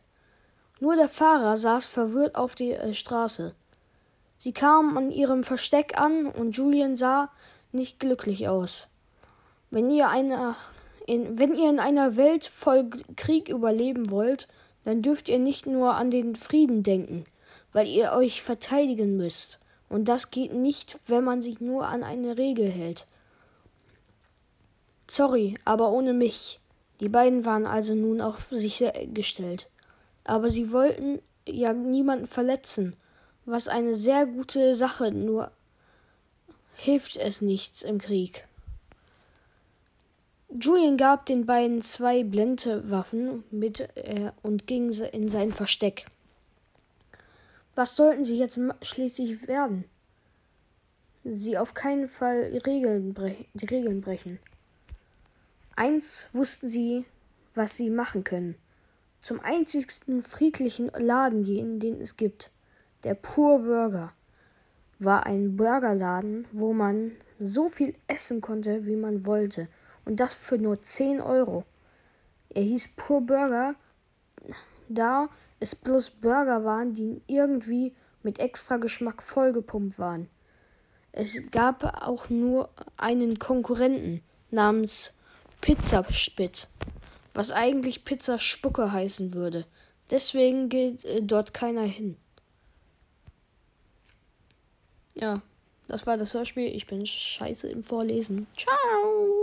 Nur 0.80 0.96
der 0.96 1.10
Fahrer 1.10 1.58
saß 1.58 1.86
verwirrt 1.86 2.36
auf 2.36 2.56
der 2.56 2.84
äh, 2.84 2.94
Straße. 2.94 3.54
Sie 4.38 4.54
kamen 4.54 4.98
an 4.98 5.12
ihrem 5.12 5.44
Versteck 5.44 6.00
an 6.00 6.26
und 6.26 6.56
Julian 6.56 6.96
sah 6.96 7.30
nicht 7.72 8.00
glücklich 8.00 8.48
aus. 8.48 8.88
Wenn 9.70 9.90
ihr 9.90 10.10
einer 10.10 10.56
in, 11.08 11.38
wenn 11.38 11.56
ihr 11.56 11.70
in 11.70 11.80
einer 11.80 12.16
Welt 12.16 12.46
voll 12.46 12.90
Krieg 13.16 13.50
überleben 13.50 14.12
wollt, 14.12 14.48
dann 14.84 15.02
dürft 15.02 15.30
ihr 15.30 15.40
nicht 15.40 15.66
nur 15.66 15.96
an 15.96 16.12
den 16.12 16.36
Frieden 16.36 16.84
denken, 16.84 17.26
weil 17.74 17.88
ihr 17.88 18.14
euch 18.14 18.42
verteidigen 18.42 19.18
müsst. 19.18 19.60
Und 19.90 20.06
das 20.06 20.32
geht 20.32 20.54
nicht, 20.54 20.98
wenn 21.08 21.24
man 21.24 21.42
sich 21.42 21.60
nur 21.60 21.88
an 21.88 22.04
eine 22.04 22.38
Regel 22.38 22.70
hält. 22.70 23.08
Sorry, 25.12 25.58
aber 25.66 25.92
ohne 25.92 26.14
mich. 26.14 26.62
Die 27.02 27.10
beiden 27.10 27.44
waren 27.44 27.66
also 27.66 27.96
nun 27.96 28.22
auf 28.22 28.48
sich 28.50 28.82
gestellt. 29.14 29.68
Aber 30.24 30.50
sie 30.50 30.72
wollten 30.72 31.22
ja 31.46 31.74
niemanden 31.74 32.28
verletzen, 32.28 32.96
was 33.44 33.68
eine 33.68 33.94
sehr 33.94 34.26
gute 34.26 34.74
Sache, 34.74 35.12
nur 35.12 35.52
hilft 36.76 37.18
es 37.18 37.42
nichts 37.42 37.82
im 37.82 37.98
Krieg. 37.98 38.48
Julian 40.48 40.96
gab 40.96 41.26
den 41.26 41.46
beiden 41.46 41.82
zwei 41.82 42.24
Blendewaffen 42.24 43.44
mit 43.52 43.82
äh, 43.98 44.32
und 44.42 44.66
ging 44.66 44.94
in 44.94 45.28
sein 45.28 45.52
Versteck. 45.52 46.06
Was 47.76 47.98
sollten 47.98 48.24
sie 48.24 48.38
jetzt 48.38 48.58
schließlich 48.82 49.46
werden? 49.50 49.84
Sie 51.26 51.58
auf 51.58 51.74
keinen 51.74 52.08
Fall 52.08 52.62
Regeln 52.66 53.14
die 53.56 53.66
Regeln 53.66 54.00
brechen. 54.00 54.40
Eins 55.82 56.30
wussten 56.34 56.70
sie, 56.70 57.06
was 57.56 57.76
sie 57.76 57.90
machen 57.90 58.24
können. 58.24 58.56
Zum 59.22 59.40
einzigsten 59.40 60.24
friedlichen 60.24 60.92
Laden 60.96 61.44
gehen, 61.44 61.80
den 61.80 62.00
es 62.02 62.18
gibt. 62.18 62.52
Der 63.04 63.16
Pur 63.16 63.60
Burger 63.60 64.14
war 65.00 65.26
ein 65.26 65.58
Burgerladen, 65.58 66.46
wo 66.52 66.74
man 66.74 67.12
so 67.40 67.70
viel 67.70 67.96
essen 68.08 68.42
konnte, 68.42 68.86
wie 68.86 68.96
man 68.96 69.26
wollte– 69.26 69.68
und 70.06 70.20
das 70.20 70.34
für 70.34 70.58
nur 70.58 70.82
10 70.82 71.22
Euro. 71.22 71.64
Er 72.50 72.64
hieß 72.64 72.96
Pur 72.96 73.22
Burger, 73.22 73.76
da 74.90 75.30
es 75.60 75.76
bloß 75.76 76.10
Burger 76.10 76.64
waren, 76.66 76.94
die 76.94 77.22
irgendwie 77.28 77.96
mit 78.24 78.40
extra 78.40 78.78
Geschmack 78.78 79.24
vollgepumpt 79.24 80.00
waren. 80.00 80.30
Es 81.12 81.52
gab 81.52 81.84
auch 82.06 82.30
nur 82.30 82.70
einen 82.98 83.38
Konkurrenten 83.40 84.22
namens 84.50 85.14
Pizzaspit, 85.62 86.68
was 87.34 87.52
eigentlich 87.52 88.04
Pizzaspucke 88.04 88.92
heißen 88.92 89.34
würde. 89.34 89.66
Deswegen 90.10 90.70
geht 90.70 91.06
äh, 91.06 91.22
dort 91.22 91.54
keiner 91.54 91.84
hin. 91.84 92.18
Ja, 95.14 95.42
das 95.88 96.06
war 96.06 96.18
das 96.18 96.34
Hörspiel. 96.34 96.68
Ich 96.76 96.88
bin 96.88 97.06
scheiße 97.06 97.70
im 97.70 97.84
Vorlesen. 97.84 98.48
Ciao! 98.58 99.41